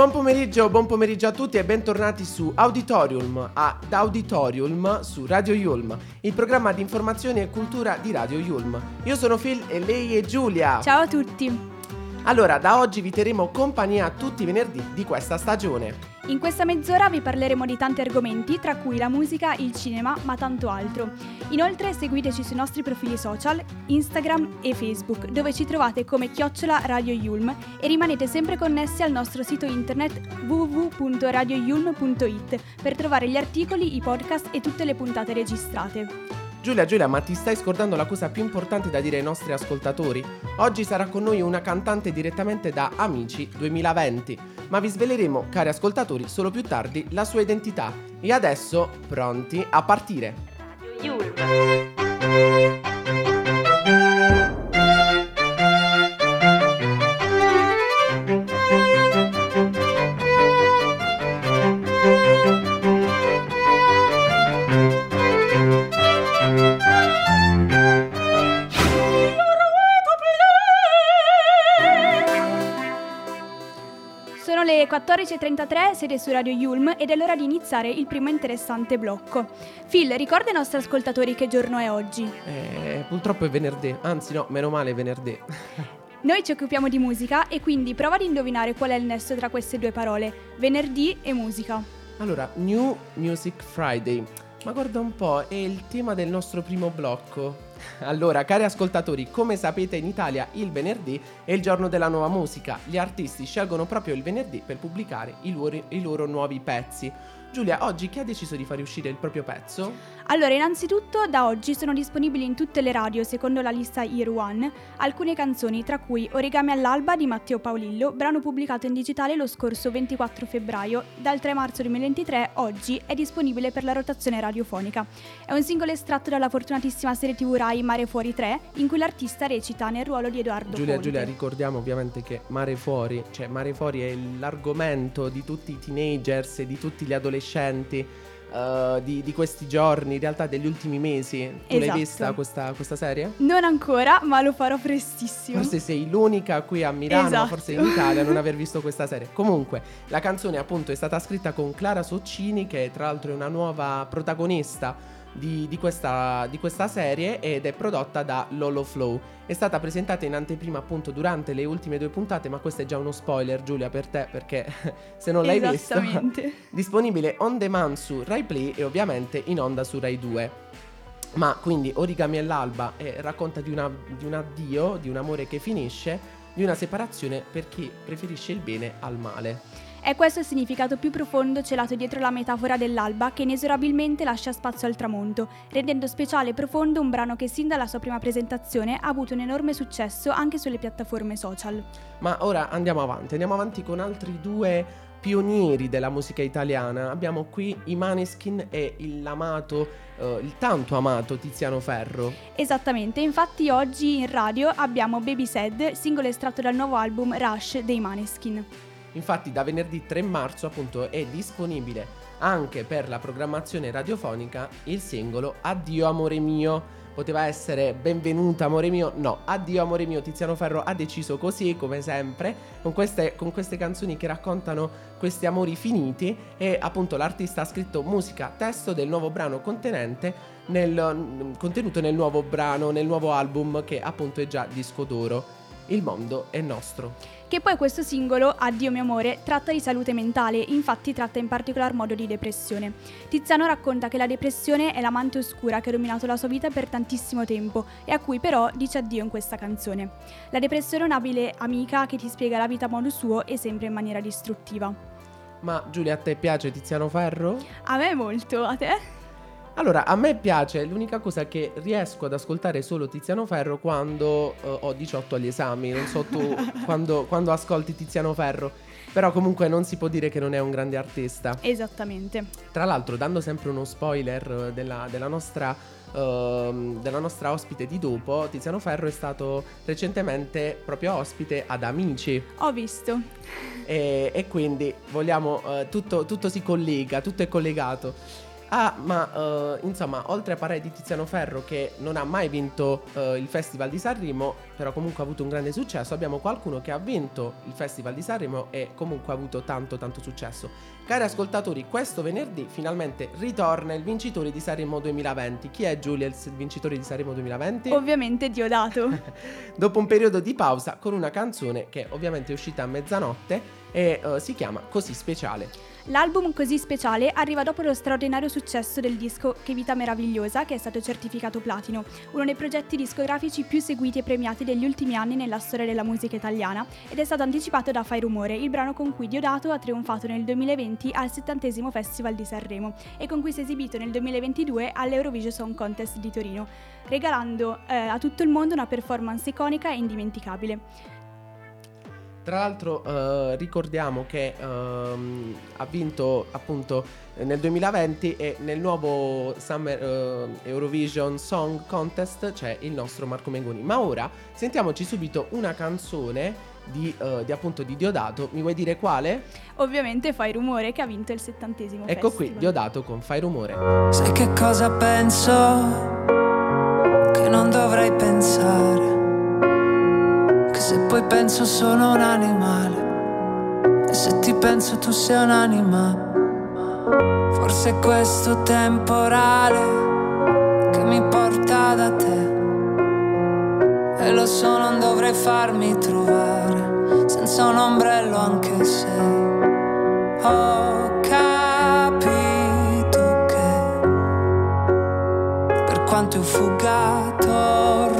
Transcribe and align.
Buon 0.00 0.12
pomeriggio, 0.12 0.70
buon 0.70 0.86
pomeriggio 0.86 1.26
a 1.26 1.30
tutti 1.30 1.58
e 1.58 1.64
bentornati 1.64 2.24
su 2.24 2.50
Auditorium, 2.54 3.50
ad 3.52 3.92
Auditorium 3.92 5.02
su 5.02 5.26
Radio 5.26 5.52
Yulm, 5.52 5.94
il 6.22 6.32
programma 6.32 6.72
di 6.72 6.80
informazione 6.80 7.42
e 7.42 7.50
cultura 7.50 7.98
di 8.00 8.10
Radio 8.10 8.38
Yulm. 8.38 8.80
Io 9.02 9.14
sono 9.14 9.36
Phil 9.36 9.62
e 9.68 9.78
lei 9.78 10.16
è 10.16 10.22
Giulia. 10.22 10.80
Ciao 10.80 11.02
a 11.02 11.06
tutti! 11.06 11.54
Allora, 12.22 12.56
da 12.56 12.78
oggi 12.78 13.02
vi 13.02 13.10
terremo 13.10 13.50
compagnia 13.50 14.08
tutti 14.08 14.44
i 14.44 14.46
venerdì 14.46 14.82
di 14.94 15.04
questa 15.04 15.36
stagione. 15.36 16.09
In 16.30 16.38
questa 16.38 16.64
mezz'ora 16.64 17.10
vi 17.10 17.20
parleremo 17.20 17.66
di 17.66 17.76
tanti 17.76 18.02
argomenti, 18.02 18.60
tra 18.60 18.76
cui 18.76 18.98
la 18.98 19.08
musica, 19.08 19.52
il 19.54 19.74
cinema, 19.74 20.16
ma 20.22 20.36
tanto 20.36 20.68
altro. 20.68 21.10
Inoltre 21.48 21.92
seguiteci 21.92 22.44
sui 22.44 22.54
nostri 22.54 22.84
profili 22.84 23.18
social, 23.18 23.60
Instagram 23.86 24.58
e 24.60 24.72
Facebook, 24.72 25.26
dove 25.26 25.52
ci 25.52 25.64
trovate 25.64 26.04
come 26.04 26.30
chiocciola 26.30 26.82
Radio 26.84 27.12
Yulm 27.12 27.52
e 27.80 27.88
rimanete 27.88 28.28
sempre 28.28 28.56
connessi 28.56 29.02
al 29.02 29.10
nostro 29.10 29.42
sito 29.42 29.66
internet 29.66 30.20
www.radioyulm.it 30.46 32.62
per 32.80 32.94
trovare 32.94 33.28
gli 33.28 33.36
articoli, 33.36 33.96
i 33.96 34.00
podcast 34.00 34.50
e 34.52 34.60
tutte 34.60 34.84
le 34.84 34.94
puntate 34.94 35.32
registrate. 35.32 36.49
Giulia, 36.62 36.84
Giulia, 36.84 37.06
ma 37.06 37.20
ti 37.20 37.34
stai 37.34 37.56
scordando 37.56 37.96
la 37.96 38.04
cosa 38.04 38.28
più 38.28 38.42
importante 38.42 38.90
da 38.90 39.00
dire 39.00 39.16
ai 39.16 39.22
nostri 39.22 39.50
ascoltatori? 39.50 40.22
Oggi 40.58 40.84
sarà 40.84 41.06
con 41.06 41.22
noi 41.22 41.40
una 41.40 41.62
cantante 41.62 42.12
direttamente 42.12 42.70
da 42.70 42.92
Amici 42.96 43.48
2020, 43.56 44.38
ma 44.68 44.78
vi 44.78 44.88
sveleremo, 44.88 45.46
cari 45.48 45.70
ascoltatori, 45.70 46.28
solo 46.28 46.50
più 46.50 46.62
tardi 46.62 47.06
la 47.10 47.24
sua 47.24 47.40
identità. 47.40 47.94
E 48.20 48.30
adesso, 48.30 48.90
pronti 49.08 49.66
a 49.70 49.82
partire? 49.82 50.34
Yulm. 51.00 51.32
14.33, 75.10 75.94
siete 75.94 76.18
su 76.20 76.30
Radio 76.30 76.52
Yulm 76.52 76.94
ed 76.96 77.10
è 77.10 77.16
l'ora 77.16 77.34
di 77.34 77.42
iniziare 77.42 77.90
il 77.90 78.06
primo 78.06 78.28
interessante 78.28 78.96
blocco. 78.96 79.44
Phil, 79.88 80.08
ricorda 80.12 80.50
ai 80.50 80.52
nostri 80.52 80.78
ascoltatori 80.78 81.34
che 81.34 81.48
giorno 81.48 81.78
è 81.78 81.90
oggi. 81.90 82.30
Eh, 82.46 83.04
purtroppo 83.08 83.44
è 83.44 83.50
venerdì, 83.50 83.92
anzi 84.02 84.34
no, 84.34 84.46
meno 84.50 84.70
male 84.70 84.90
è 84.92 84.94
venerdì. 84.94 85.36
Noi 86.22 86.44
ci 86.44 86.52
occupiamo 86.52 86.88
di 86.88 87.00
musica 87.00 87.48
e 87.48 87.60
quindi 87.60 87.96
prova 87.96 88.14
ad 88.14 88.20
indovinare 88.20 88.74
qual 88.74 88.90
è 88.90 88.94
il 88.94 89.02
nesso 89.02 89.34
tra 89.34 89.48
queste 89.48 89.80
due 89.80 89.90
parole, 89.90 90.52
venerdì 90.58 91.18
e 91.22 91.32
musica. 91.32 91.82
Allora, 92.18 92.48
New 92.54 92.96
Music 93.14 93.60
Friday. 93.64 94.22
Ma 94.64 94.70
guarda 94.70 95.00
un 95.00 95.12
po', 95.16 95.40
è 95.48 95.54
il 95.54 95.88
tema 95.88 96.14
del 96.14 96.28
nostro 96.28 96.62
primo 96.62 96.88
blocco. 96.94 97.69
Allora, 98.00 98.44
cari 98.44 98.64
ascoltatori, 98.64 99.30
come 99.30 99.56
sapete 99.56 99.96
in 99.96 100.06
Italia 100.06 100.48
il 100.52 100.70
venerdì 100.70 101.20
è 101.44 101.52
il 101.52 101.62
giorno 101.62 101.88
della 101.88 102.08
nuova 102.08 102.28
musica. 102.28 102.78
Gli 102.84 102.98
artisti 102.98 103.44
scelgono 103.44 103.84
proprio 103.84 104.14
il 104.14 104.22
venerdì 104.22 104.62
per 104.64 104.76
pubblicare 104.78 105.34
i 105.42 105.52
loro, 105.52 105.84
i 105.88 106.00
loro 106.00 106.26
nuovi 106.26 106.60
pezzi. 106.60 107.12
Giulia, 107.52 107.84
oggi 107.84 108.08
chi 108.08 108.20
ha 108.20 108.24
deciso 108.24 108.54
di 108.54 108.64
fare 108.64 108.80
uscire 108.80 109.08
il 109.08 109.16
proprio 109.16 109.42
pezzo? 109.42 110.18
Allora, 110.26 110.54
innanzitutto 110.54 111.26
da 111.28 111.46
oggi 111.46 111.74
sono 111.74 111.92
disponibili 111.92 112.44
in 112.44 112.54
tutte 112.54 112.80
le 112.80 112.92
radio, 112.92 113.24
secondo 113.24 113.60
la 113.60 113.70
lista 113.70 114.04
Year 114.04 114.28
One, 114.28 114.70
alcune 114.98 115.34
canzoni, 115.34 115.82
tra 115.82 115.98
cui 115.98 116.30
Origami 116.32 116.70
all'alba 116.70 117.16
di 117.16 117.26
Matteo 117.26 117.58
Paolillo, 117.58 118.12
brano 118.12 118.38
pubblicato 118.38 118.86
in 118.86 118.94
digitale 118.94 119.34
lo 119.34 119.48
scorso 119.48 119.90
24 119.90 120.46
febbraio. 120.46 121.02
Dal 121.16 121.40
3 121.40 121.52
marzo 121.54 121.82
2023, 121.82 122.50
oggi, 122.54 123.02
è 123.04 123.14
disponibile 123.14 123.72
per 123.72 123.82
la 123.82 123.92
rotazione 123.92 124.40
radiofonica. 124.40 125.04
È 125.44 125.52
un 125.52 125.64
singolo 125.64 125.90
estratto 125.90 126.30
dalla 126.30 126.48
fortunatissima 126.48 127.12
serie 127.14 127.34
TV 127.34 127.54
Rai 127.54 127.82
Mare 127.82 128.06
Fuori 128.06 128.32
3, 128.32 128.60
in 128.74 128.86
cui 128.86 128.98
l'artista 128.98 129.48
recita 129.48 129.90
nel 129.90 130.04
ruolo 130.04 130.30
di 130.30 130.38
Edoardo 130.38 130.76
Giulia, 130.76 130.94
Ponte. 130.94 131.08
Giulia, 131.08 131.24
ricordiamo 131.24 131.78
ovviamente 131.78 132.22
che 132.22 132.42
Mare 132.46 132.76
Fuori, 132.76 133.24
cioè 133.32 133.48
Mare 133.48 133.74
Fuori 133.74 134.02
è 134.02 134.16
l'argomento 134.38 135.28
di 135.28 135.42
tutti 135.42 135.72
i 135.72 135.78
teenagers 135.80 136.60
e 136.60 136.66
di 136.68 136.78
tutti 136.78 137.04
gli 137.04 137.12
adolescenti 137.12 137.38
eh, 138.52 139.00
di, 139.04 139.22
di 139.22 139.32
questi 139.32 139.66
giorni, 139.68 140.14
in 140.14 140.20
realtà 140.20 140.46
degli 140.46 140.66
ultimi 140.66 140.98
mesi. 140.98 141.48
Tu 141.68 141.74
l'hai 141.74 141.82
Esatto. 141.84 141.98
vista 141.98 142.32
questa, 142.32 142.72
questa 142.72 142.96
serie? 142.96 143.32
Non 143.38 143.64
ancora, 143.64 144.20
ma 144.24 144.40
lo 144.42 144.52
farò 144.52 144.76
prestissimo. 144.78 145.58
Forse 145.62 145.78
sei 145.78 146.08
l'unica 146.10 146.60
qui 146.62 146.82
a 146.82 146.90
Milano, 146.92 147.26
Esatto. 147.28 147.46
forse 147.48 147.72
in 147.72 147.84
Italia, 147.84 148.22
a 148.22 148.24
non 148.24 148.36
aver 148.36 148.56
visto 148.56 148.80
questa 148.80 149.06
serie. 149.06 149.28
Comunque, 149.32 149.82
la 150.08 150.20
canzone 150.20 150.58
appunto 150.58 150.90
è 150.92 150.94
stata 150.94 151.18
scritta 151.20 151.52
con 151.52 151.72
Clara 151.74 152.02
Soccini, 152.02 152.66
che 152.66 152.90
tra 152.92 153.04
l'altro 153.06 153.30
è 153.30 153.34
una 153.34 153.48
nuova 153.48 154.06
protagonista 154.10 155.18
di, 155.32 155.68
di 155.68 155.78
questa, 155.78 156.46
di 156.50 156.58
questa 156.58 156.88
serie 156.88 157.40
ed 157.40 157.66
è 157.66 157.72
prodotta 157.72 158.22
da 158.22 158.46
Lolo 158.50 158.84
Flow. 158.84 159.20
È 159.46 159.52
stata 159.52 159.80
presentata 159.80 160.24
in 160.24 160.34
anteprima 160.34 160.78
appunto 160.78 161.10
durante 161.10 161.52
le 161.52 161.64
ultime 161.64 161.98
due 161.98 162.08
puntate, 162.08 162.48
ma 162.48 162.58
questo 162.58 162.82
è 162.82 162.84
già 162.84 162.98
uno 162.98 163.12
spoiler 163.12 163.62
Giulia 163.62 163.90
per 163.90 164.06
te 164.06 164.28
perché 164.30 164.66
se 165.18 165.32
non 165.32 165.44
l'hai 165.44 165.60
visto... 165.60 166.00
Disponibile 166.70 167.36
on 167.38 167.58
demand 167.58 167.96
su 167.96 168.22
Rai 168.24 168.44
Play 168.44 168.72
e 168.76 168.84
ovviamente 168.84 169.42
in 169.46 169.60
onda 169.60 169.84
su 169.84 169.98
Rai 169.98 170.18
2. 170.18 170.68
Ma 171.34 171.56
quindi 171.60 171.92
Origami 171.94 172.38
all'alba 172.38 172.94
eh, 172.96 173.16
racconta 173.18 173.60
di, 173.60 173.70
una- 173.70 173.90
di 174.16 174.24
un 174.24 174.34
addio, 174.34 174.96
di 175.00 175.08
un 175.08 175.16
amore 175.16 175.46
che 175.46 175.58
finisce, 175.58 176.38
di 176.54 176.64
una 176.64 176.74
separazione 176.74 177.44
per 177.48 177.68
chi 177.68 177.90
preferisce 178.04 178.52
il 178.52 178.58
bene 178.58 178.94
al 178.98 179.16
male. 179.16 179.88
È 180.02 180.16
questo 180.16 180.40
il 180.40 180.46
significato 180.46 180.96
più 180.96 181.10
profondo 181.10 181.60
celato 181.62 181.94
dietro 181.94 182.20
la 182.20 182.30
metafora 182.30 182.78
dell'alba 182.78 183.32
che 183.32 183.42
inesorabilmente 183.42 184.24
lascia 184.24 184.50
spazio 184.50 184.88
al 184.88 184.96
tramonto, 184.96 185.48
rendendo 185.68 186.06
speciale 186.06 186.50
e 186.50 186.54
profondo 186.54 187.02
un 187.02 187.10
brano 187.10 187.36
che 187.36 187.48
sin 187.48 187.68
dalla 187.68 187.86
sua 187.86 187.98
prima 187.98 188.18
presentazione 188.18 188.96
ha 188.98 189.08
avuto 189.08 189.34
un 189.34 189.40
enorme 189.40 189.74
successo 189.74 190.30
anche 190.30 190.56
sulle 190.56 190.78
piattaforme 190.78 191.36
social. 191.36 191.84
Ma 192.20 192.38
ora 192.40 192.70
andiamo 192.70 193.02
avanti, 193.02 193.34
andiamo 193.34 193.52
avanti 193.52 193.82
con 193.82 194.00
altri 194.00 194.38
due 194.40 195.08
pionieri 195.20 195.90
della 195.90 196.08
musica 196.08 196.40
italiana. 196.40 197.10
Abbiamo 197.10 197.44
qui 197.44 197.76
i 197.84 197.94
Maneskin 197.94 198.68
e 198.70 198.94
il 198.96 199.24
amato, 199.26 199.86
eh, 200.16 200.38
il 200.40 200.54
tanto 200.56 200.96
amato 200.96 201.36
Tiziano 201.36 201.78
Ferro. 201.78 202.32
Esattamente, 202.54 203.20
infatti 203.20 203.68
oggi 203.68 204.20
in 204.20 204.30
radio 204.30 204.72
abbiamo 204.74 205.20
Baby 205.20 205.44
Sad, 205.44 205.92
singolo 205.92 206.26
estratto 206.26 206.62
dal 206.62 206.74
nuovo 206.74 206.96
album 206.96 207.36
Rush 207.36 207.80
dei 207.80 208.00
Maneskin. 208.00 208.64
Infatti 209.12 209.50
da 209.50 209.64
venerdì 209.64 210.06
3 210.06 210.22
marzo 210.22 210.66
appunto 210.66 211.10
è 211.10 211.24
disponibile 211.26 212.28
anche 212.40 212.84
per 212.84 213.08
la 213.08 213.18
programmazione 213.18 213.90
radiofonica 213.90 214.68
il 214.84 215.00
singolo 215.00 215.56
Addio 215.60 216.06
amore 216.06 216.38
mio. 216.38 216.98
Poteva 217.12 217.44
essere 217.44 217.92
benvenuta 217.92 218.66
amore 218.66 218.88
mio, 218.88 219.12
no, 219.16 219.40
addio 219.44 219.82
amore 219.82 220.06
mio, 220.06 220.22
Tiziano 220.22 220.54
Ferro 220.54 220.82
ha 220.82 220.94
deciso 220.94 221.38
così 221.38 221.76
come 221.76 222.00
sempre, 222.02 222.54
con 222.82 222.92
queste, 222.92 223.34
con 223.34 223.52
queste 223.52 223.76
canzoni 223.76 224.16
che 224.16 224.28
raccontano 224.28 224.88
questi 225.18 225.44
amori 225.44 225.74
finiti 225.74 226.34
e 226.56 226.78
appunto 226.80 227.16
l'artista 227.16 227.62
ha 227.62 227.64
scritto 227.66 228.02
musica, 228.02 228.54
testo 228.56 228.92
del 228.92 229.08
nuovo 229.08 229.28
brano 229.28 229.60
contenente 229.60 230.32
nel, 230.66 231.52
contenuto 231.58 232.00
nel 232.00 232.14
nuovo 232.14 232.42
brano, 232.42 232.90
nel 232.90 233.06
nuovo 233.06 233.32
album 233.32 233.84
che 233.84 234.00
appunto 234.00 234.40
è 234.40 234.46
già 234.46 234.66
disco 234.72 235.02
d'oro. 235.02 235.58
Il 235.86 236.02
mondo 236.02 236.46
è 236.50 236.60
nostro. 236.60 237.39
Che 237.50 237.60
poi 237.60 237.76
questo 237.76 238.02
singolo, 238.02 238.54
Addio 238.56 238.92
mio 238.92 239.02
amore, 239.02 239.40
tratta 239.42 239.72
di 239.72 239.80
salute 239.80 240.12
mentale, 240.12 240.58
infatti 240.58 241.12
tratta 241.12 241.40
in 241.40 241.48
particolar 241.48 241.92
modo 241.94 242.14
di 242.14 242.28
depressione. 242.28 242.92
Tiziano 243.28 243.66
racconta 243.66 244.06
che 244.06 244.18
la 244.18 244.28
depressione 244.28 244.92
è 244.92 245.00
l'amante 245.00 245.38
oscura 245.38 245.80
che 245.80 245.88
ha 245.88 245.92
dominato 245.92 246.26
la 246.26 246.36
sua 246.36 246.46
vita 246.46 246.70
per 246.70 246.86
tantissimo 246.86 247.44
tempo 247.44 247.86
e 248.04 248.12
a 248.12 248.20
cui 248.20 248.38
però 248.38 248.70
dice 248.72 248.98
addio 248.98 249.24
in 249.24 249.30
questa 249.30 249.56
canzone. 249.56 250.10
La 250.50 250.60
depressione 250.60 251.02
è 251.02 251.06
un'abile 251.06 251.52
amica 251.58 252.06
che 252.06 252.18
ti 252.18 252.28
spiega 252.28 252.56
la 252.56 252.68
vita 252.68 252.84
a 252.84 252.88
modo 252.88 253.10
suo 253.10 253.44
e 253.44 253.56
sempre 253.56 253.86
in 253.86 253.94
maniera 253.94 254.20
distruttiva. 254.20 254.94
Ma 255.62 255.84
Giulia, 255.90 256.14
a 256.14 256.18
te 256.18 256.36
piace 256.36 256.70
Tiziano 256.70 257.08
Ferro? 257.08 257.58
A 257.82 257.96
me 257.96 258.14
molto, 258.14 258.62
a 258.62 258.76
te? 258.76 259.19
Allora, 259.80 260.04
a 260.04 260.14
me 260.14 260.34
piace, 260.34 260.84
l'unica 260.84 261.20
cosa 261.20 261.40
è 261.40 261.48
che 261.48 261.72
riesco 261.76 262.26
ad 262.26 262.34
ascoltare 262.34 262.82
solo 262.82 263.08
Tiziano 263.08 263.46
Ferro 263.46 263.78
quando 263.78 264.54
uh, 264.60 264.78
ho 264.82 264.92
18 264.92 265.36
agli 265.36 265.46
esami, 265.46 265.88
non 265.88 266.04
so 266.04 266.22
tu 266.24 266.54
quando, 266.84 267.24
quando 267.24 267.50
ascolti 267.50 267.94
Tiziano 267.94 268.34
Ferro. 268.34 268.70
Però 269.10 269.32
comunque 269.32 269.68
non 269.68 269.84
si 269.84 269.96
può 269.96 270.08
dire 270.08 270.28
che 270.28 270.38
non 270.38 270.52
è 270.52 270.58
un 270.58 270.70
grande 270.70 270.98
artista. 270.98 271.56
Esattamente. 271.62 272.44
Tra 272.70 272.84
l'altro, 272.84 273.16
dando 273.16 273.40
sempre 273.40 273.70
uno 273.70 273.86
spoiler 273.86 274.66
eh, 274.68 274.72
della, 274.74 275.08
della 275.10 275.28
nostra 275.28 275.74
uh, 276.12 277.00
della 277.00 277.18
nostra 277.18 277.50
ospite 277.50 277.86
di 277.86 277.98
dopo, 277.98 278.48
Tiziano 278.50 278.78
Ferro 278.80 279.06
è 279.06 279.10
stato 279.10 279.64
recentemente 279.86 280.78
proprio 280.84 281.14
ospite 281.14 281.64
ad 281.66 281.84
Amici. 281.84 282.40
Ho 282.58 282.70
visto. 282.70 283.18
E, 283.86 284.30
e 284.34 284.46
quindi 284.46 284.92
vogliamo, 285.10 285.62
uh, 285.64 285.88
tutto, 285.88 286.26
tutto 286.26 286.50
si 286.50 286.62
collega, 286.62 287.22
tutto 287.22 287.42
è 287.42 287.48
collegato. 287.48 288.48
Ah, 288.72 288.94
ma 289.02 289.24
uh, 289.80 289.86
insomma, 289.86 290.22
oltre 290.26 290.52
a 290.52 290.56
parlare 290.56 290.80
di 290.80 290.92
Tiziano 290.92 291.26
Ferro 291.26 291.64
che 291.64 291.92
non 291.98 292.16
ha 292.16 292.22
mai 292.22 292.48
vinto 292.48 293.02
uh, 293.14 293.34
il 293.34 293.48
Festival 293.48 293.90
di 293.90 293.98
Sanremo, 293.98 294.54
però 294.76 294.92
comunque 294.92 295.22
ha 295.22 295.26
avuto 295.26 295.42
un 295.42 295.48
grande 295.48 295.72
successo, 295.72 296.14
abbiamo 296.14 296.38
qualcuno 296.38 296.80
che 296.80 296.92
ha 296.92 296.98
vinto 296.98 297.54
il 297.66 297.72
Festival 297.72 298.14
di 298.14 298.22
Sanremo 298.22 298.68
e 298.70 298.90
comunque 298.94 299.32
ha 299.32 299.36
avuto 299.36 299.62
tanto 299.62 299.98
tanto 299.98 300.22
successo. 300.22 300.70
Cari 301.04 301.24
ascoltatori, 301.24 301.86
questo 301.90 302.22
venerdì 302.22 302.66
finalmente 302.68 303.30
ritorna 303.38 303.94
il 303.94 304.04
vincitore 304.04 304.52
di 304.52 304.60
Sanremo 304.60 305.00
2020. 305.00 305.70
Chi 305.70 305.82
è 305.82 305.98
Giulia 305.98 306.28
il 306.28 306.34
vincitore 306.54 306.96
di 306.96 307.02
Sanremo 307.02 307.32
2020? 307.32 307.90
Ovviamente 307.90 308.50
Diodato. 308.50 309.10
Dopo 309.74 309.98
un 309.98 310.06
periodo 310.06 310.38
di 310.38 310.54
pausa 310.54 310.96
con 311.00 311.12
una 311.12 311.30
canzone 311.30 311.88
che 311.88 312.06
ovviamente 312.10 312.52
è 312.52 312.54
uscita 312.54 312.84
a 312.84 312.86
mezzanotte 312.86 313.79
e 313.90 314.20
uh, 314.22 314.38
si 314.38 314.54
chiama 314.54 314.80
Così 314.80 315.14
Speciale. 315.14 315.90
L'album 316.04 316.52
Così 316.54 316.78
Speciale 316.78 317.30
arriva 317.30 317.62
dopo 317.62 317.82
lo 317.82 317.92
straordinario 317.92 318.48
successo 318.48 319.00
del 319.00 319.16
disco 319.16 319.54
Che 319.62 319.74
Vita 319.74 319.94
Meravigliosa, 319.94 320.64
che 320.64 320.74
è 320.74 320.78
stato 320.78 321.00
certificato 321.00 321.60
platino, 321.60 322.04
uno 322.32 322.44
dei 322.44 322.54
progetti 322.54 322.96
discografici 322.96 323.64
più 323.64 323.80
seguiti 323.80 324.18
e 324.18 324.22
premiati 324.22 324.64
degli 324.64 324.84
ultimi 324.84 325.14
anni 325.14 325.36
nella 325.36 325.58
storia 325.58 325.84
della 325.84 326.02
musica 326.02 326.36
italiana, 326.36 326.86
ed 327.08 327.18
è 327.18 327.24
stato 327.24 327.42
anticipato 327.42 327.90
da 327.90 328.02
Fai 328.02 328.20
Rumore, 328.20 328.54
il 328.56 328.70
brano 328.70 328.94
con 328.94 329.14
cui 329.14 329.28
Diodato 329.28 329.70
ha 329.70 329.78
trionfato 329.78 330.26
nel 330.26 330.42
2020 330.42 331.10
al 331.12 331.30
70 331.30 331.90
Festival 331.90 332.34
di 332.34 332.44
Sanremo 332.44 332.94
e 333.18 333.26
con 333.26 333.40
cui 333.40 333.52
si 333.52 333.60
è 333.60 333.62
esibito 333.62 333.98
nel 333.98 334.10
2022 334.10 334.92
all'Eurovision 334.92 335.52
Song 335.52 335.74
Contest 335.74 336.16
di 336.16 336.30
Torino, 336.30 336.66
regalando 337.08 337.80
eh, 337.86 337.94
a 337.94 338.18
tutto 338.18 338.42
il 338.42 338.48
mondo 338.48 338.74
una 338.74 338.86
performance 338.86 339.48
iconica 339.50 339.90
e 339.90 339.96
indimenticabile. 339.96 341.18
Tra 342.42 342.58
l'altro 342.58 343.04
eh, 343.04 343.56
ricordiamo 343.56 344.24
che 344.26 344.54
ehm, 344.58 345.54
ha 345.76 345.86
vinto 345.86 346.46
appunto 346.52 347.04
nel 347.34 347.58
2020 347.58 348.36
e 348.36 348.56
nel 348.60 348.78
nuovo 348.80 349.54
Summer 349.58 350.02
eh, 350.02 350.68
Eurovision 350.68 351.38
Song 351.38 351.86
Contest 351.86 352.52
c'è 352.52 352.78
il 352.80 352.92
nostro 352.92 353.26
Marco 353.26 353.50
Mengoni. 353.50 353.82
Ma 353.82 354.00
ora 354.00 354.30
sentiamoci 354.54 355.04
subito 355.04 355.48
una 355.50 355.74
canzone 355.74 356.68
di, 356.90 357.14
uh, 357.18 357.44
di, 357.44 357.52
appunto 357.52 357.82
di 357.82 357.94
Diodato. 357.94 358.48
Mi 358.52 358.62
vuoi 358.62 358.74
dire 358.74 358.96
quale? 358.96 359.42
Ovviamente 359.76 360.32
Fai 360.32 360.52
Rumore 360.52 360.92
che 360.92 361.02
ha 361.02 361.06
vinto 361.06 361.32
il 361.32 361.40
settantesimo 361.40 362.06
Ecco 362.06 362.28
festival. 362.30 362.52
qui, 362.52 362.58
Diodato 362.58 363.02
con 363.02 363.20
Fai 363.20 363.40
Rumore. 363.40 364.12
Sai 364.12 364.32
che 364.32 364.52
cosa 364.54 364.90
penso? 364.90 365.52
Che 367.32 367.48
non 367.48 367.70
dovrei 367.70 368.12
pensare 368.12 368.99
poi 371.10 371.22
penso 371.24 371.64
sono 371.64 372.12
un 372.12 372.20
animale. 372.20 373.08
E 374.08 374.14
se 374.14 374.38
ti 374.38 374.54
penso 374.54 374.96
tu 374.98 375.10
sei 375.10 375.42
un'anima 375.42 376.28
Forse 377.52 377.90
è 377.90 377.98
questo 377.98 378.62
temporale 378.62 380.90
Che 380.92 381.02
mi 381.02 381.20
porta 381.22 381.96
da 381.96 382.12
te. 382.12 382.48
E 384.18 384.30
lo 384.32 384.46
so 384.46 384.78
non 384.78 385.00
dovrei 385.00 385.34
farmi 385.34 385.98
trovare 385.98 387.26
Senza 387.26 387.66
un 387.66 387.76
ombrello 387.76 388.36
anche 388.36 388.84
se 388.84 389.08
Ho 390.42 391.18
capito 391.22 392.28
che 393.46 393.98
Per 395.86 396.04
quanto 396.04 396.36
io 396.36 396.44
fuga 396.44 397.34
torno 397.38 398.19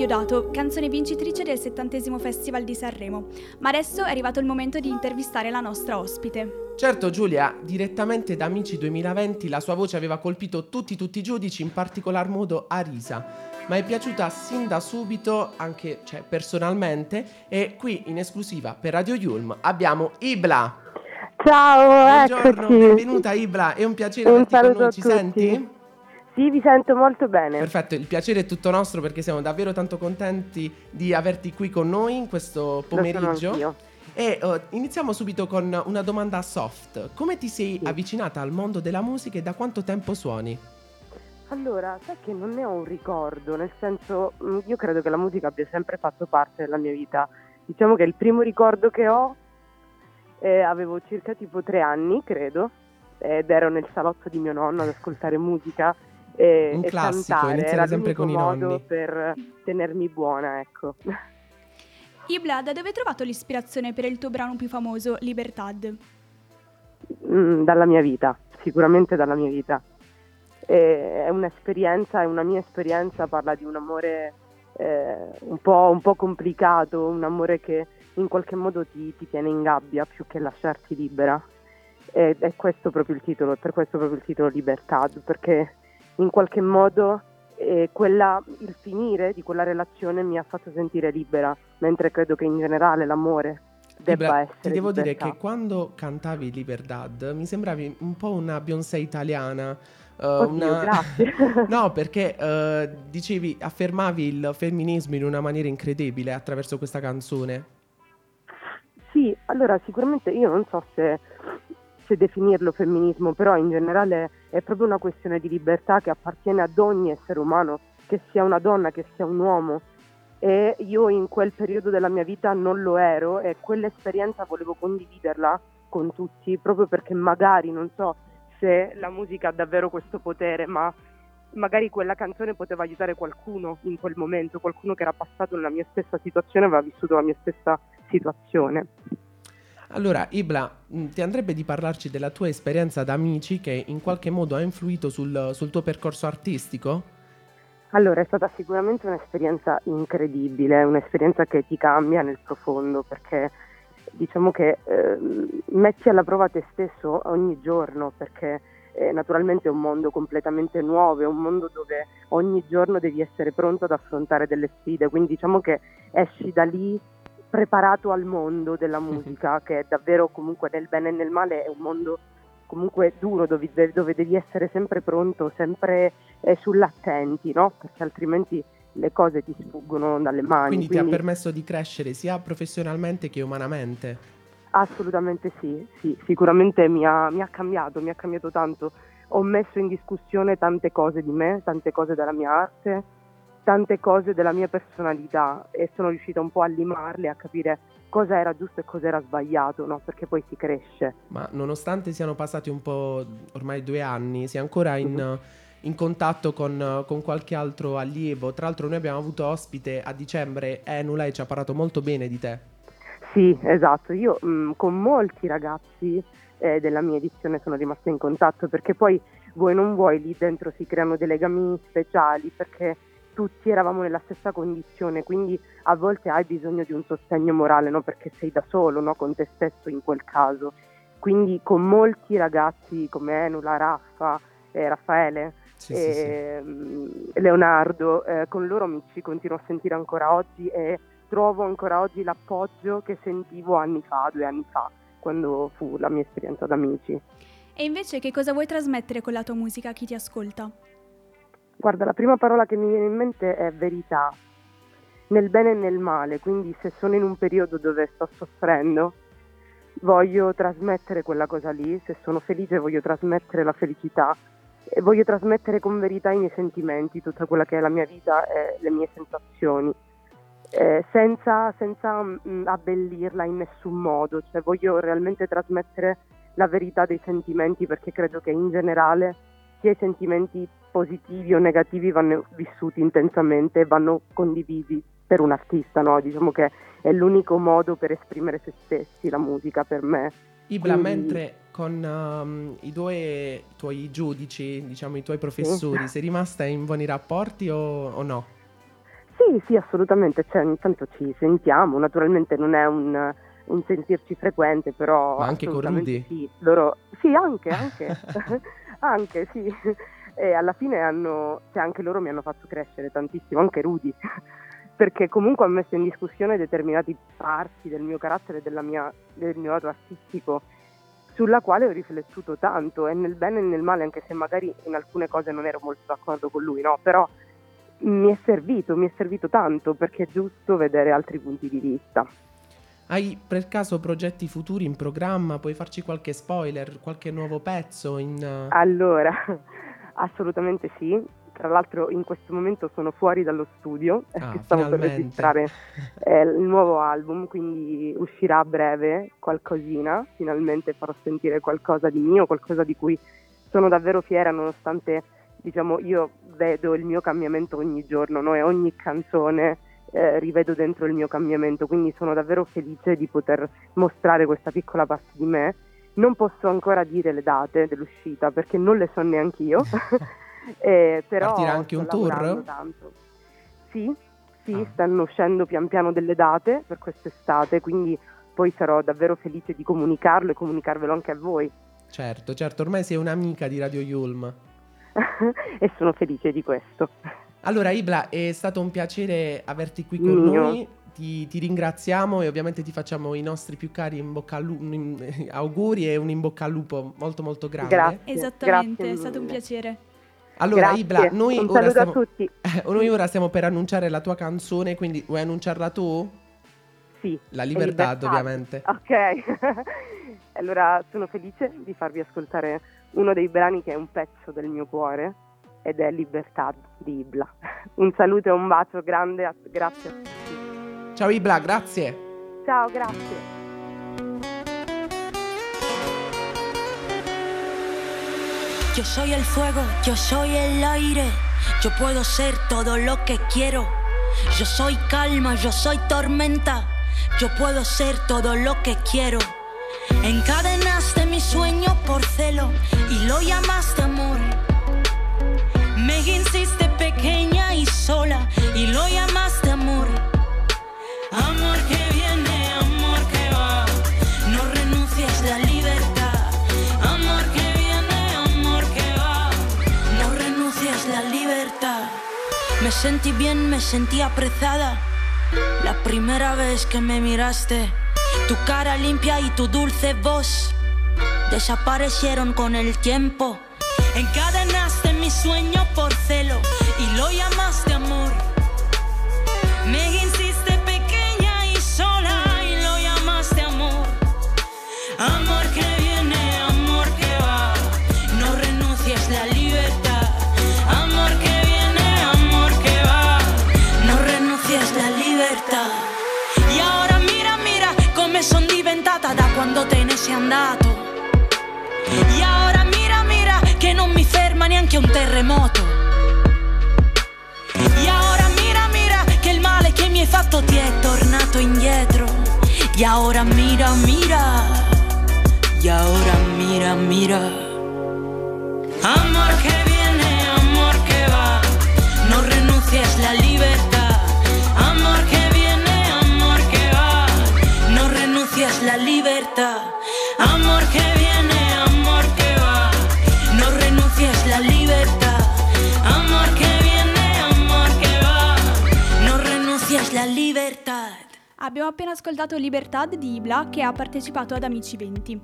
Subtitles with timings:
[0.00, 3.26] Diodato, canzone vincitrice del settantesimo Festival di Sanremo.
[3.58, 6.72] Ma adesso è arrivato il momento di intervistare la nostra ospite.
[6.74, 11.60] Certo Giulia, direttamente da Amici 2020 la sua voce aveva colpito tutti tutti i giudici,
[11.60, 13.26] in particolar modo Arisa,
[13.68, 19.14] ma è piaciuta sin da subito, anche cioè, personalmente, e qui in esclusiva per Radio
[19.14, 20.78] Yulm abbiamo Ibla.
[21.44, 22.78] Ciao, Buongiorno, eccoci.
[22.78, 25.14] benvenuta Ibla, è un piacere Un a ci tutti.
[25.14, 25.78] senti?
[26.40, 27.58] Sì, vi sento molto bene.
[27.58, 31.90] Perfetto, il piacere è tutto nostro perché siamo davvero tanto contenti di averti qui con
[31.90, 33.74] noi in questo pomeriggio.
[34.14, 37.10] E eh, iniziamo subito con una domanda soft.
[37.12, 37.86] Come ti sei Sì.
[37.86, 40.58] avvicinata al mondo della musica e da quanto tempo suoni?
[41.48, 45.18] Allora, sai che non ne ho un ricordo, nel senso, mh, io credo che la
[45.18, 47.28] musica abbia sempre fatto parte della mia vita.
[47.66, 49.36] Diciamo che il primo ricordo che ho,
[50.38, 52.70] eh, avevo circa tipo tre anni, credo,
[53.18, 55.94] ed ero nel salotto di mio nonno ad ascoltare musica
[56.36, 58.80] e, Un e classico, iniziare Era sempre con i nonni.
[58.80, 59.34] per
[59.64, 60.94] tenermi buona, ecco.
[62.26, 65.96] Ibla, da dove hai trovato l'ispirazione per il tuo brano più famoso, Libertad?
[67.26, 69.82] Mm, dalla mia vita, sicuramente dalla mia vita.
[70.66, 74.32] E è un'esperienza, è una mia esperienza, parla di un amore
[74.76, 79.48] eh, un, po', un po' complicato, un amore che in qualche modo ti, ti tiene
[79.48, 81.40] in gabbia più che lasciarti libera.
[82.12, 85.74] Ed è questo proprio il titolo, per questo proprio il titolo Libertad, perché
[86.20, 87.22] in qualche modo
[87.56, 92.44] eh, quella- il finire di quella relazione mi ha fatto sentire libera, mentre credo che
[92.44, 93.60] in generale l'amore
[93.98, 95.02] debba Ibra, essere ti devo libertà.
[95.02, 99.76] dire che quando cantavi Liberdad mi sembravi un po' una Beyoncé italiana.
[100.16, 101.34] eh, Oddio, una- grazie.
[101.68, 107.64] no, perché eh, dicevi, affermavi il femminismo in una maniera incredibile attraverso questa canzone.
[109.12, 111.18] Sì, allora sicuramente io non so se,
[112.10, 116.76] se definirlo femminismo, però in generale è proprio una questione di libertà che appartiene ad
[116.76, 119.80] ogni essere umano, che sia una donna, che sia un uomo.
[120.40, 125.60] E io in quel periodo della mia vita non lo ero e quell'esperienza volevo condividerla
[125.88, 128.16] con tutti, proprio perché magari non so
[128.58, 130.92] se la musica ha davvero questo potere, ma
[131.52, 135.86] magari quella canzone poteva aiutare qualcuno in quel momento, qualcuno che era passato nella mia
[135.90, 138.86] stessa situazione, aveva vissuto la mia stessa situazione.
[139.92, 144.30] Allora, Ibla, mh, ti andrebbe di parlarci della tua esperienza da amici che in qualche
[144.30, 147.02] modo ha influito sul, sul tuo percorso artistico?
[147.90, 153.50] Allora, è stata sicuramente un'esperienza incredibile, un'esperienza che ti cambia nel profondo perché
[154.12, 158.60] diciamo che ehm, metti alla prova te stesso ogni giorno perché
[158.92, 163.50] eh, naturalmente è un mondo completamente nuovo, è un mondo dove ogni giorno devi essere
[163.50, 165.80] pronto ad affrontare delle sfide, quindi diciamo che
[166.12, 167.00] esci da lì
[167.50, 171.68] preparato al mondo della musica che è davvero comunque nel bene e nel male è
[171.68, 172.18] un mondo
[172.66, 177.72] comunque duro dove, dove devi essere sempre pronto, sempre eh, sull'attenti, no?
[177.76, 180.76] Perché altrimenti le cose ti sfuggono dalle mani.
[180.76, 184.38] Quindi, ti ha permesso di crescere sia professionalmente che umanamente.
[184.70, 188.92] Assolutamente sì, sì, sicuramente mi ha, mi ha cambiato, mi ha cambiato tanto.
[189.32, 193.02] Ho messo in discussione tante cose di me, tante cose della mia arte,
[193.70, 198.36] tante cose della mia personalità e sono riuscita un po' a limarle, a capire cosa
[198.36, 200.00] era giusto e cosa era sbagliato, no?
[200.04, 201.14] Perché poi si cresce.
[201.28, 205.38] Ma nonostante siano passati un po' ormai due anni, sei ancora in, Mhm.
[205.82, 208.52] in contatto con, con qualche altro allievo.
[208.52, 212.26] Tra l'altro noi abbiamo avuto ospite a dicembre Enula e ci ha parlato molto bene
[212.26, 212.58] di te.
[213.32, 214.12] Sì, esatto.
[214.12, 216.20] Io mh, con molti ragazzi
[216.58, 219.20] eh, della mia edizione sono rimasta in contatto perché poi
[219.54, 222.96] vuoi non vuoi lì dentro si creano dei legami speciali perché
[223.32, 228.02] tutti eravamo nella stessa condizione, quindi a volte hai bisogno di un sostegno morale, no?
[228.02, 229.14] Perché sei da solo, no?
[229.14, 230.72] Con te stesso in quel caso.
[231.18, 234.40] Quindi con molti ragazzi come Enula, Raffa,
[234.72, 236.18] eh, Raffaele, Sì, sì, sì.
[236.20, 241.64] e, mm, Leonardo, eh, con loro mi ci continuo a sentire ancora oggi e trovo
[241.64, 246.66] ancora oggi l'appoggio che sentivo anni fa, due anni fa, quando fu la mia esperienza
[246.66, 247.18] da amici.
[247.74, 250.70] E invece che cosa vuoi trasmettere con la tua musica a chi ti ascolta?
[251.80, 254.30] Guarda, la prima parola che mi viene in mente è verità,
[255.28, 259.14] nel bene e nel male, quindi se sono in un periodo dove sto soffrendo,
[260.02, 264.36] voglio trasmettere quella cosa lì, se sono felice voglio trasmettere la felicità.
[264.84, 268.46] E voglio trasmettere con verità i miei sentimenti, tutta quella che è la mia vita
[268.46, 269.90] e le mie sensazioni,
[270.72, 276.18] eh, senza, senza mm, abbellirla in nessun modo, cioè voglio realmente trasmettere
[276.56, 279.34] la verità dei sentimenti perché credo che in generale
[279.80, 286.02] sia i sentimenti positivi o negativi vanno vissuti intensamente e vanno condivisi per un artista,
[286.02, 286.20] no?
[286.20, 286.70] Diciamo che
[287.00, 290.32] è l'unico modo per esprimere se stessi, la musica per me.
[290.66, 296.64] Ibla, quindi- mentre con um, i due tuoi giudici, diciamo i tuoi professori, sei rimasta
[296.64, 297.78] in buoni rapporti o,
[298.10, 298.44] o no?
[299.36, 303.32] Sì, sì, assolutamente, cioè, ogni tanto ci sentiamo, naturalmente non è un,
[303.64, 305.38] un sentirci frequente, però...
[305.38, 306.24] Ma anche con Rudy?
[306.28, 306.96] Sì, loro...
[307.20, 308.16] Sì, anche, anche,
[309.00, 309.74] anche, sì.
[310.40, 314.10] E alla fine hanno, cioè anche loro mi hanno fatto crescere tantissimo, anche Rudy,
[314.96, 319.72] perché comunque ha messo in discussione determinati parti del mio carattere e mia, del mio
[319.72, 320.62] lato artistico
[321.34, 324.94] sulla quale ho riflettuto tanto e nel bene e nel male, anche se magari in
[324.94, 326.98] alcune cose non ero molto d'accordo con lui, no?
[327.02, 327.28] Però
[327.98, 332.26] mi è servito, mi è servito tanto perché è giusto vedere altri punti di vista.
[333.08, 335.58] Hai per caso progetti futuri in programma?
[335.58, 338.18] Puoi farci qualche spoiler, qualche nuovo pezzo?
[338.18, 338.68] In...
[338.70, 339.32] Allora,
[340.20, 341.22] assolutamente sì.
[341.52, 344.96] Tra l'altro in questo momento sono fuori dallo studio ah, che stavo finalmente.
[344.96, 345.68] per registrare
[346.24, 352.46] eh, il nuovo album, quindi uscirà a breve qualcosina, finalmente farò sentire qualcosa di mio,
[352.46, 353.18] qualcosa di cui
[353.68, 355.22] sono davvero fiera nonostante
[355.62, 358.54] diciamo io vedo il mio cambiamento ogni giorno no?
[358.54, 359.78] e ogni canzone
[360.12, 365.06] eh, rivedo dentro il mio cambiamento, quindi sono davvero felice di poter mostrare questa piccola
[365.06, 365.74] parte di me.
[366.14, 369.80] Non posso ancora dire le date dell'uscita perché non le so neanche io,
[370.78, 372.62] eh, però Partirà anche un tour?
[372.64, 373.12] Tanto.
[373.90, 374.14] Sì,
[374.64, 374.86] sì, ah.
[374.92, 378.18] stanno uscendo pian piano delle date per quest'estate, quindi
[378.52, 381.70] poi sarò davvero felice di comunicarlo e comunicarvelo anche a voi.
[382.10, 384.52] Certo, certo, ormai sei un'amica di Radio Yulm.
[385.78, 387.08] e sono felice di questo.
[387.62, 390.62] Allora Ibla, è stato un piacere averti qui con Mio.
[390.62, 390.88] noi.
[391.20, 395.22] Ti, ti, ringraziamo e ovviamente ti facciamo i nostri più cari in bocca al lupo,
[395.50, 397.94] auguri e un in bocca al lupo molto molto grande.
[397.94, 398.20] Grazie.
[398.24, 399.96] Esattamente, grazie è stato un piacere.
[400.56, 401.02] Allora Grazie.
[401.02, 402.50] Ibla, noi un ora, stiamo, a tutti.
[402.88, 406.30] noi ora stiamo per annunciare la tua canzone, quindi vuoi annunciarla tu?
[407.20, 407.38] Sì.
[407.50, 408.26] La Libertà, Libertà.
[408.26, 408.82] ovviamente.
[408.86, 409.82] Ok.
[410.56, 414.86] allora sono felice di farvi ascoltare uno dei brani che è un pezzo del mio
[414.86, 415.34] cuore
[415.82, 417.46] ed è Libertà di Ibla.
[417.96, 420.39] Un saluto e un bacio grande, a- grazie a tutti.
[421.20, 422.16] Ciao Ibla, grazie.
[422.64, 423.36] Ciao, grazie.
[428.96, 431.26] Yo soy el fuego, yo soy el aire,
[431.82, 433.86] yo puedo ser todo lo que quiero.
[434.58, 436.88] Yo soy calma, yo soy tormenta,
[437.38, 439.40] yo puedo ser todo lo que quiero.
[440.24, 442.70] Encadenaste mi sueño por celo
[443.10, 444.38] y lo llamaste amor.
[445.98, 446.79] Me hiciste
[463.00, 465.00] sentí bien, me sentí apresada.
[465.84, 467.90] La primera vez que me miraste,
[468.46, 470.74] tu cara limpia y tu dulce voz
[471.50, 473.58] desaparecieron con el tiempo.
[474.14, 476.60] Encadenaste mi sueño por celo
[500.50, 500.98] te ne sei andato.
[502.08, 505.80] E ora mira, mira che non mi ferma neanche un terremoto.
[507.74, 512.26] E ora mira, mira che il male che mi hai fatto ti è tornato indietro.
[512.96, 514.64] E ora mira, mira.
[515.80, 517.38] E ora mira, mira.
[519.02, 521.60] Amor que viene, amor que va.
[522.28, 524.20] No renuncies la libertad.
[524.76, 527.26] Amor que viene, amor que va.
[527.88, 529.99] No renuncies la libertad.
[540.12, 541.24] La libertad.
[541.56, 545.40] Abbiamo appena ascoltato Libertad di Ibla che ha partecipato ad Amici 20.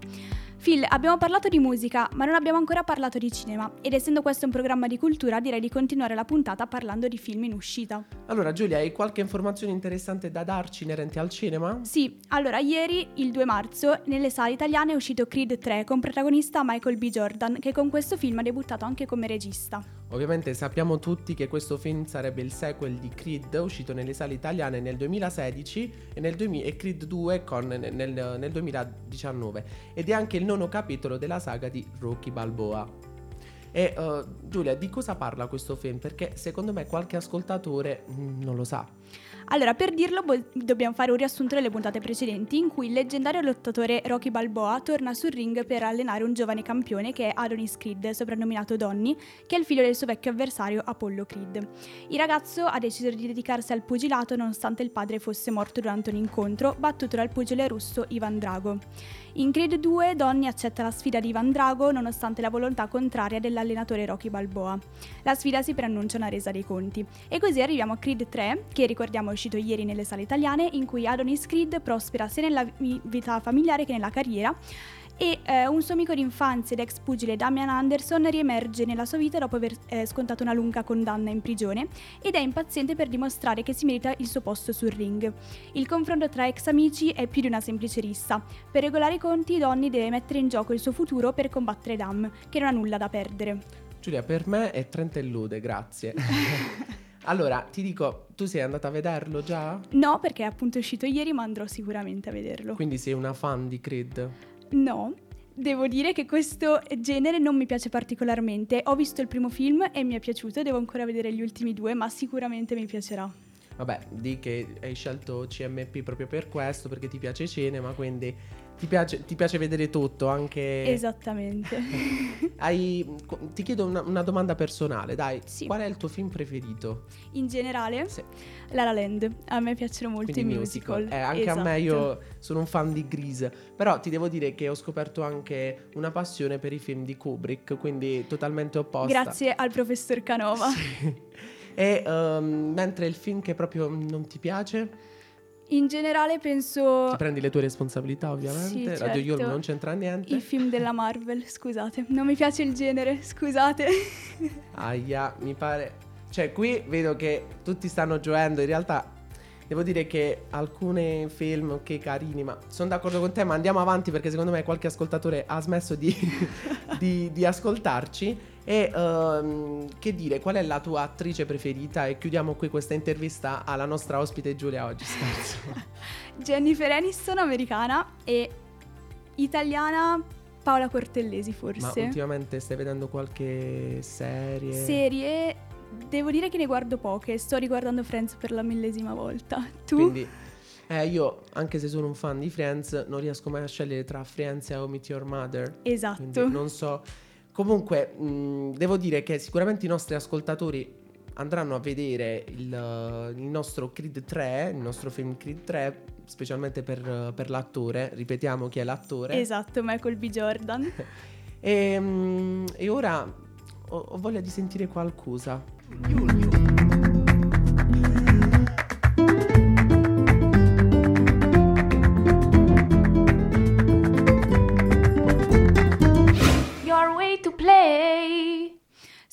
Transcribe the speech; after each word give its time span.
Phil, 0.67 0.85
abbiamo 0.89 1.17
parlato 1.17 1.47
di 1.47 1.61
musica, 1.61 2.09
ma 2.15 2.25
non 2.25 2.35
abbiamo 2.35 2.59
ancora 2.59 2.83
parlato 2.83 3.19
di 3.19 3.31
cinema 3.31 3.71
ed 3.83 3.93
essendo 3.93 4.21
questo 4.21 4.47
un 4.47 4.51
programma 4.51 4.89
di 4.89 4.99
cultura 4.99 5.39
direi 5.39 5.61
di 5.61 5.69
continuare 5.69 6.17
la 6.17 6.25
puntata 6.25 6.67
parlando 6.67 7.07
di 7.07 7.19
film 7.19 7.45
in 7.45 7.53
uscita. 7.53 8.05
Allora 8.27 8.51
Giulia, 8.51 8.79
hai 8.79 8.91
qualche 8.91 9.21
informazione 9.21 9.73
interessante 9.73 10.29
da 10.33 10.43
darci 10.43 10.83
inerente 10.83 11.21
al 11.21 11.29
cinema? 11.29 11.79
Sì, 11.85 12.19
allora 12.31 12.59
ieri, 12.59 13.07
il 13.15 13.31
2 13.31 13.45
marzo, 13.45 14.01
nelle 14.07 14.29
sale 14.29 14.55
italiane 14.55 14.91
è 14.91 14.97
uscito 14.97 15.29
Creed 15.29 15.57
3 15.57 15.85
con 15.85 16.01
protagonista 16.01 16.63
Michael 16.65 16.97
B. 16.97 17.11
Jordan 17.11 17.61
che 17.61 17.71
con 17.71 17.89
questo 17.89 18.17
film 18.17 18.41
ha 18.41 18.43
debuttato 18.43 18.85
anche 18.85 19.07
come 19.07 19.29
regista. 19.29 19.81
Ovviamente 20.11 20.55
sappiamo 20.55 21.01
tutti 21.01 21.35
che 21.35 21.49
questo 21.49 21.77
film 21.77 22.05
sarebbe 22.05 22.41
il 22.41 22.53
sequel 22.53 22.95
di 22.95 23.09
Creed 23.09 23.53
uscito 23.55 23.93
nelle 23.93 24.15
sale 24.15 24.35
italiane 24.35 24.79
nel 24.79 24.97
2016 24.97 25.93
e, 26.15 26.21
nel 26.21 26.37
2000 26.37 26.65
e 26.65 26.77
Creed 26.77 27.05
2 27.05 27.43
con, 27.43 27.67
nel, 27.67 28.37
nel 28.39 28.51
2019 28.53 29.65
ed 29.95 30.09
è 30.09 30.13
anche 30.13 30.37
il 30.37 30.45
nono 30.57 30.69
capitolo 30.69 31.19
della 31.19 31.38
saga 31.38 31.69
di 31.69 31.87
Rocky 31.99 32.31
Balboa. 32.31 32.88
E 33.71 33.95
uh, 33.95 34.49
Giulia, 34.49 34.75
di 34.75 34.88
cosa 34.88 35.16
parla 35.16 35.47
questo 35.49 35.77
film? 35.77 35.99
Perché 35.99 36.33
secondo 36.35 36.73
me 36.73 36.87
qualche 36.87 37.16
ascoltatore 37.16 38.05
mm, 38.11 38.42
non 38.42 38.57
lo 38.57 38.64
sa. 38.64 38.87
Allora, 39.49 39.75
per 39.75 39.95
dirlo 39.95 40.23
bo- 40.23 40.43
dobbiamo 40.53 40.93
fare 40.93 41.13
un 41.13 41.17
riassunto 41.17 41.55
delle 41.55 41.71
puntate 41.71 42.01
precedenti 42.01 42.59
in 42.59 42.69
cui 42.69 42.89
il 42.89 42.93
leggendario 42.93 43.41
lottatore 43.41 44.03
Rocky 44.05 44.31
Balboa 44.31 44.81
torna 44.81 45.15
sul 45.15 45.31
ring 45.31 45.65
per 45.65 45.85
allenare 45.85 46.25
un 46.25 46.35
giovane 46.35 46.63
campione 46.63 47.13
che 47.13 47.29
è 47.29 47.33
Adonis 47.33 47.77
Creed, 47.77 48.11
soprannominato 48.11 48.77
Donny, 48.77 49.17
che 49.47 49.55
è 49.55 49.59
il 49.59 49.65
figlio 49.65 49.83
del 49.83 49.95
suo 49.95 50.07
vecchio 50.07 50.33
avversario 50.33 50.83
Apollo 50.85 51.27
Creed. 51.27 51.69
Il 52.09 52.19
ragazzo 52.19 52.65
ha 52.65 52.79
deciso 52.81 53.09
di 53.09 53.25
dedicarsi 53.25 53.73
al 53.73 53.83
pugilato 53.83 54.35
nonostante 54.35 54.83
il 54.83 54.91
padre 54.91 55.21
fosse 55.21 55.53
morto 55.53 55.81
durante 55.81 56.11
un 56.11 56.17
incontro 56.17 56.75
battuto 56.77 57.15
dal 57.15 57.31
pugile 57.31 57.69
russo 57.69 58.05
Ivan 58.09 58.41
Drago. 58.41 58.79
In 59.35 59.53
Creed 59.53 59.75
2 59.75 60.17
Donny 60.17 60.47
accetta 60.47 60.83
la 60.83 60.91
sfida 60.91 61.21
di 61.21 61.29
Ivan 61.29 61.53
Drago 61.53 61.93
nonostante 61.93 62.41
la 62.41 62.51
volontà 62.51 62.89
contraria 62.89 63.39
dell'allenatore 63.39 64.07
Rocky 64.07 64.31
Balboa. 64.31 64.79
La 65.23 65.35
sfida 65.35 65.63
si 65.63 65.75
preannuncia 65.75 66.17
una 66.17 66.29
resa 66.29 66.51
dei 66.51 66.65
conti. 66.65 67.05
E 67.29 67.39
così 67.39 67.61
arriviamo 67.61 67.93
a 67.93 67.99
Creed 67.99 68.29
3, 68.29 68.65
che 68.73 68.87
ricordiamo 68.87 69.35
uscito 69.37 69.57
ieri 69.57 69.85
nelle 69.85 70.05
sale 70.05 70.22
italiane, 70.22 70.68
in 70.72 70.85
cui 70.85 71.07
Adonis 71.07 71.46
Creed 71.46 71.81
prospera 71.81 72.27
sia 72.27 72.42
nella 72.42 72.66
vita 72.79 73.38
familiare 73.40 73.85
che 73.85 73.92
nella 73.92 74.11
carriera 74.11 74.55
e 75.18 75.38
eh, 75.44 75.66
un 75.66 75.81
suo 75.83 75.94
amico 75.94 76.14
d'infanzia 76.14 76.77
ed 76.77 76.83
ex 76.83 76.99
pugile 76.99 77.37
Damian 77.37 77.68
Anderson 77.68 78.29
riemerge 78.29 78.85
nella 78.85 79.07
sua 79.07 79.18
vita 79.18 79.38
dopo 79.38 79.57
aver 79.57 79.72
eh, 79.88 80.07
scontato 80.07 80.42
una 80.42 80.53
lunga 80.53 80.83
condanna 80.85 81.31
in 81.31 81.40
prigione 81.40 81.88
ed 82.20 82.35
è 82.35 82.38
impaziente 82.38 82.94
per 82.94 83.09
dimostrare 83.09 83.62
che 83.62 83.72
si 83.72 83.87
merita 83.87 84.14
il 84.18 84.27
suo 84.27 84.42
posto 84.42 84.72
sul 84.72 84.90
ring. 84.90 85.33
Il 85.72 85.87
confronto 85.87 86.29
tra 86.29 86.46
ex 86.46 86.66
amici 86.66 87.11
è 87.11 87.27
più 87.27 87.40
di 87.40 87.46
una 87.46 87.61
semplice 87.61 88.01
rissa. 88.01 88.44
Per 88.70 88.83
regolare 88.83 89.14
i 89.14 89.18
conti, 89.18 89.59
Donny 89.59 89.88
deve 89.88 90.11
mettere 90.11 90.38
in 90.38 90.49
gioco 90.49 90.72
il 90.72 90.81
suo 90.81 90.92
futuro 90.92 91.33
per 91.33 91.49
combattere 91.49 91.96
Dam, 91.96 92.31
che 92.51 92.59
non 92.59 92.68
ha 92.68 92.72
nulla 92.72 92.99
da 92.99 93.09
perdere. 93.09 93.61
Giulia, 94.01 94.22
per 94.22 94.46
me 94.46 94.70
è 94.70 94.88
Trentellude, 94.88 95.61
grazie. 95.61 96.14
allora, 97.27 97.61
ti 97.71 97.83
dico, 97.83 98.27
tu 98.37 98.45
sei 98.45 98.61
andata 98.61 98.89
a 98.89 98.91
vederlo 98.93 99.43
già? 99.43 99.81
No, 99.91 100.19
perché 100.21 100.45
è 100.45 100.47
appunto 100.47 100.79
uscito 100.79 101.07
ieri, 101.07 101.33
ma 101.33 101.43
andrò 101.43 101.67
sicuramente 101.67 102.29
a 102.29 102.33
vederlo. 102.33 102.75
Quindi 102.75 102.99
sei 102.99 103.15
una 103.15 103.33
fan 103.33 103.69
di 103.69 103.81
Creed? 103.81 104.31
No, 104.71 105.12
devo 105.53 105.89
dire 105.89 106.12
che 106.12 106.25
questo 106.25 106.81
genere 106.99 107.39
non 107.39 107.57
mi 107.57 107.67
piace 107.67 107.89
particolarmente. 107.89 108.81
Ho 108.85 108.95
visto 108.95 109.23
il 109.23 109.29
primo 109.29 109.49
film 109.49 109.91
e 109.93 110.05
mi 110.05 110.15
è 110.15 110.21
piaciuto, 110.21 110.62
devo 110.62 110.79
ancora 110.79 111.05
vedere 111.05 111.33
gli 111.33 111.43
ultimi 111.43 111.75
due, 111.75 111.95
ma 111.95 112.09
sicuramente 112.09 112.75
mi 112.75 112.87
piacerà. 112.87 113.29
Vabbè, 113.77 114.07
di 114.11 114.39
che 114.39 114.77
hai 114.81 114.95
scelto 114.95 115.47
CMP 115.49 116.03
proprio 116.03 116.27
per 116.27 116.49
questo, 116.49 116.89
perché 116.89 117.09
ti 117.09 117.19
piace 117.19 117.47
cinema, 117.47 117.93
quindi 117.93 118.35
ti 118.79 118.87
piace, 118.87 119.25
ti 119.25 119.35
piace 119.35 119.59
vedere 119.59 119.89
tutto, 119.91 120.29
anche... 120.29 120.85
Esattamente. 120.85 121.79
Hai, 122.59 123.07
ti 123.55 123.62
chiedo 123.62 123.87
una, 123.87 124.03
una, 124.03 124.23
domanda 124.23 124.55
personale, 124.55 125.15
dai. 125.15 125.41
Sì. 125.45 125.67
Qual 125.67 125.81
è 125.81 125.87
il 125.87 125.97
tuo 125.97 126.09
film 126.09 126.29
preferito? 126.29 127.05
In 127.33 127.47
generale? 127.47 128.09
Sì. 128.09 128.23
La 128.71 128.85
La 128.85 128.93
Land. 128.93 129.31
A 129.49 129.61
me 129.61 129.75
piacciono 129.75 130.12
molto 130.12 130.33
Quindi 130.33 130.55
i 130.55 130.59
musical. 130.59 131.03
musical. 131.03 131.19
Eh, 131.19 131.23
anche 131.23 131.43
esatto. 131.43 131.61
a 131.61 131.62
me 131.62 131.81
io 131.81 132.21
sono 132.39 132.59
un 132.61 132.67
fan 132.67 132.93
di 132.93 133.07
Grease. 133.09 133.53
Però 133.75 133.99
ti 134.01 134.11
devo 134.11 134.29
dire 134.29 134.55
che 134.55 134.69
ho 134.69 134.75
scoperto 134.75 135.23
anche 135.23 135.89
una 135.95 136.11
passione 136.11 136.59
per 136.59 136.73
i 136.73 136.79
film 136.79 137.05
di 137.05 137.17
Kubrick, 137.17 137.79
quindi 137.79 138.27
totalmente 138.27 138.79
opposta. 138.79 139.23
Grazie 139.23 139.55
al 139.55 139.71
professor 139.71 140.23
Canova. 140.23 140.69
Sì. 140.69 141.25
E 141.79 142.03
um, 142.07 142.73
mentre 142.75 143.05
il 143.05 143.12
film 143.12 143.43
che 143.43 143.55
proprio 143.55 143.87
non 143.87 144.27
ti 144.27 144.39
piace? 144.39 144.89
In 145.71 145.89
generale 145.89 146.39
penso... 146.39 147.09
Ti 147.11 147.17
prendi 147.17 147.41
le 147.41 147.51
tue 147.51 147.63
responsabilità 147.63 148.31
ovviamente, 148.31 148.69
sì, 148.69 148.85
certo. 148.85 149.07
Radio 149.07 149.21
Yulm 149.23 149.49
non 149.49 149.61
c'entra 149.61 149.93
niente. 149.93 150.35
I 150.35 150.41
film 150.41 150.71
della 150.71 150.93
Marvel, 150.93 151.45
scusate, 151.45 152.05
non 152.09 152.27
mi 152.27 152.35
piace 152.35 152.63
il 152.63 152.73
genere, 152.73 153.19
scusate. 153.23 153.87
Aia, 154.75 155.35
mi 155.41 155.55
pare... 155.55 156.05
Cioè 156.29 156.53
qui 156.53 156.83
vedo 156.87 157.17
che 157.17 157.47
tutti 157.63 157.89
stanno 157.89 158.21
gioendo, 158.21 158.61
in 158.61 158.67
realtà 158.67 159.11
devo 159.67 159.83
dire 159.83 160.07
che 160.07 160.45
alcuni 160.51 161.29
film, 161.29 161.71
ok 161.73 161.99
carini, 161.99 162.45
ma 162.45 162.57
sono 162.69 162.89
d'accordo 162.89 163.21
con 163.21 163.33
te, 163.33 163.45
ma 163.45 163.55
andiamo 163.55 163.81
avanti 163.81 164.11
perché 164.11 164.31
secondo 164.31 164.51
me 164.51 164.63
qualche 164.63 164.87
ascoltatore 164.87 165.45
ha 165.47 165.61
smesso 165.61 165.95
di, 165.95 166.15
di, 166.99 167.31
di 167.33 167.45
ascoltarci. 167.45 168.55
E 168.69 168.91
um, 168.93 169.87
che 170.01 170.13
dire, 170.13 170.41
qual 170.41 170.57
è 170.57 170.63
la 170.63 170.81
tua 170.81 171.03
attrice 171.03 171.47
preferita? 171.47 172.09
E 172.09 172.19
chiudiamo 172.19 172.55
qui 172.55 172.69
questa 172.69 172.95
intervista 172.95 173.65
alla 173.65 173.85
nostra 173.85 174.19
ospite 174.19 174.57
Giulia 174.57 174.87
oggi. 174.87 175.05
Scherzo. 175.05 175.59
Jennifer 176.37 176.91
Aniston, 176.91 177.39
americana, 177.39 178.15
e 178.25 178.51
italiana 179.37 180.21
Paola 180.67 180.89
Cortellesi, 180.89 181.53
forse. 181.53 182.01
Ma 182.01 182.07
ultimamente 182.07 182.59
stai 182.59 182.77
vedendo 182.77 183.07
qualche 183.07 183.99
serie? 184.03 184.73
Serie, 184.73 185.57
devo 186.09 186.31
dire 186.31 186.49
che 186.49 186.57
ne 186.57 186.67
guardo 186.67 186.97
poche. 186.97 187.39
Sto 187.39 187.57
riguardando 187.57 188.03
Friends 188.03 188.35
per 188.35 188.51
la 188.51 188.63
millesima 188.63 189.15
volta. 189.15 189.67
Tu? 189.85 189.97
Quindi, 189.97 190.27
eh, 190.89 191.07
io, 191.07 191.43
anche 191.55 191.79
se 191.79 191.89
sono 191.89 192.07
un 192.07 192.15
fan 192.15 192.39
di 192.39 192.51
Friends, 192.51 193.07
non 193.09 193.21
riesco 193.21 193.51
mai 193.51 193.63
a 193.63 193.67
scegliere 193.67 194.05
tra 194.05 194.25
Friends 194.25 194.71
e 194.71 194.77
How 194.77 194.87
Meet 194.87 195.09
Your 195.09 195.25
Mother. 195.25 195.79
Esatto. 195.83 196.23
Quindi 196.23 196.53
non 196.53 196.69
so 196.69 197.03
Comunque, 197.57 198.13
mh, 198.15 198.73
devo 198.73 198.99
dire 198.99 199.23
che 199.23 199.39
sicuramente 199.39 199.87
i 199.87 199.89
nostri 199.89 200.15
ascoltatori 200.15 200.93
andranno 201.37 201.75
a 201.75 201.79
vedere 201.79 202.45
il, 202.49 203.33
il, 203.35 203.45
nostro 203.45 203.93
Creed 203.93 204.25
3, 204.25 204.73
il 204.75 204.77
nostro 204.77 205.09
film 205.09 205.39
Creed 205.39 205.65
3, 205.65 206.03
specialmente 206.27 206.83
per, 206.83 207.33
per 207.35 207.49
l'attore. 207.49 208.11
Ripetiamo 208.13 208.69
chi 208.69 208.81
è 208.81 208.85
l'attore. 208.85 209.41
Esatto, 209.41 209.81
Michael 209.83 210.17
B. 210.17 210.29
Jordan. 210.29 210.93
e, 211.59 212.65
e, 212.77 212.89
ora 212.91 213.23
ho, 213.89 213.97
ho, 213.97 214.19
voglia 214.19 214.41
di 214.41 214.51
sentire 214.51 214.87
qualcosa. 214.87 215.65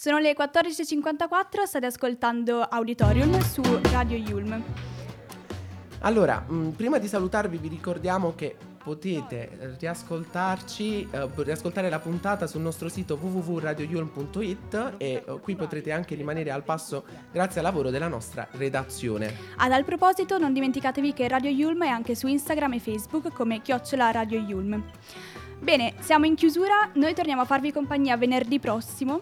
Sono 0.04 0.20
le 0.20 0.36
14.54, 0.36 1.64
state 1.64 1.86
ascoltando 1.86 2.62
Auditorium 2.62 3.40
su 3.40 3.62
Radio 3.84 4.18
Yulm. 4.18 4.62
Allora, 6.00 6.40
mh, 6.46 6.72
prima 6.72 6.98
di 6.98 7.08
salutarvi 7.08 7.58
vi 7.58 7.70
ricordiamo 7.70 8.36
che 8.36 8.58
potete 8.84 9.78
riascoltarci, 9.80 11.08
eh, 11.10 11.30
riascoltare 11.38 11.90
la 11.90 12.00
puntata 12.00 12.48
sul 12.48 12.62
nostro 12.62 12.90
sito 12.90 13.18
www.radioyulm.it 13.20 14.96
e 14.98 15.24
eh, 15.26 15.40
qui 15.42 15.56
potrete 15.56 15.92
anche 15.92 16.16
rimanere 16.16 16.52
al 16.52 16.64
passo 16.64 17.06
grazie 17.32 17.60
al 17.62 17.66
lavoro 17.66 17.90
della 17.90 18.08
nostra 18.08 18.48
redazione. 18.52 19.34
Ad 19.58 19.72
al 19.72 19.86
proposito 19.86 20.38
non 20.38 20.54
dimenticatevi 20.54 21.14
che 21.14 21.28
Radio 21.28 21.50
Yulm 21.50 21.84
è 21.84 21.88
anche 21.88 22.14
su 22.14 22.28
Instagram 22.28 22.74
e 22.74 22.80
Facebook 22.80 23.32
come 23.34 23.62
chiocciola 23.62 24.12
Radio 24.12 24.40
Yulm. 24.40 24.84
Bene, 25.60 25.94
siamo 26.00 26.26
in 26.26 26.36
chiusura, 26.36 26.90
noi 26.96 27.14
torniamo 27.14 27.42
a 27.42 27.46
farvi 27.46 27.72
compagnia 27.72 28.18
venerdì 28.18 28.60
prossimo. 28.60 29.22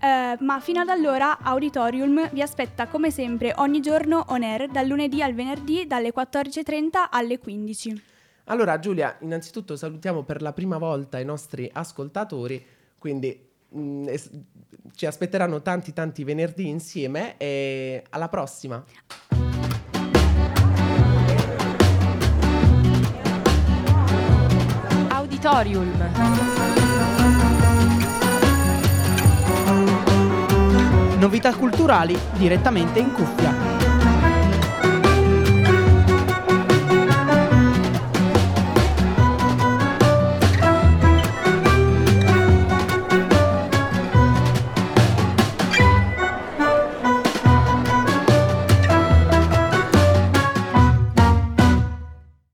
Uh, 0.00 0.44
ma 0.44 0.60
fino 0.60 0.80
ad 0.80 0.90
allora 0.90 1.38
Auditorium 1.40 2.30
vi 2.30 2.40
aspetta 2.40 2.86
come 2.86 3.10
sempre 3.10 3.52
ogni 3.56 3.80
giorno 3.80 4.26
on 4.28 4.44
air 4.44 4.68
dal 4.68 4.86
lunedì 4.86 5.22
al 5.22 5.34
venerdì 5.34 5.88
dalle 5.88 6.12
14.30 6.14 7.08
alle 7.10 7.40
15. 7.40 8.16
Allora 8.50 8.78
Giulia, 8.78 9.16
innanzitutto 9.20 9.76
salutiamo 9.76 10.22
per 10.22 10.40
la 10.40 10.54
prima 10.54 10.78
volta 10.78 11.18
i 11.18 11.24
nostri 11.24 11.68
ascoltatori, 11.70 12.64
quindi 12.98 13.46
mh, 13.68 13.80
mm, 13.80 14.08
es- 14.08 14.30
ci 14.94 15.04
aspetteranno 15.04 15.60
tanti 15.60 15.92
tanti 15.92 16.24
venerdì 16.24 16.66
insieme 16.66 17.36
e 17.36 18.02
alla 18.08 18.28
prossima. 18.28 18.82
Auditorium 25.08 25.92
Novità 31.18 31.54
culturali 31.54 32.16
direttamente 32.38 32.98
in 32.98 33.12
cuffia. 33.12 33.77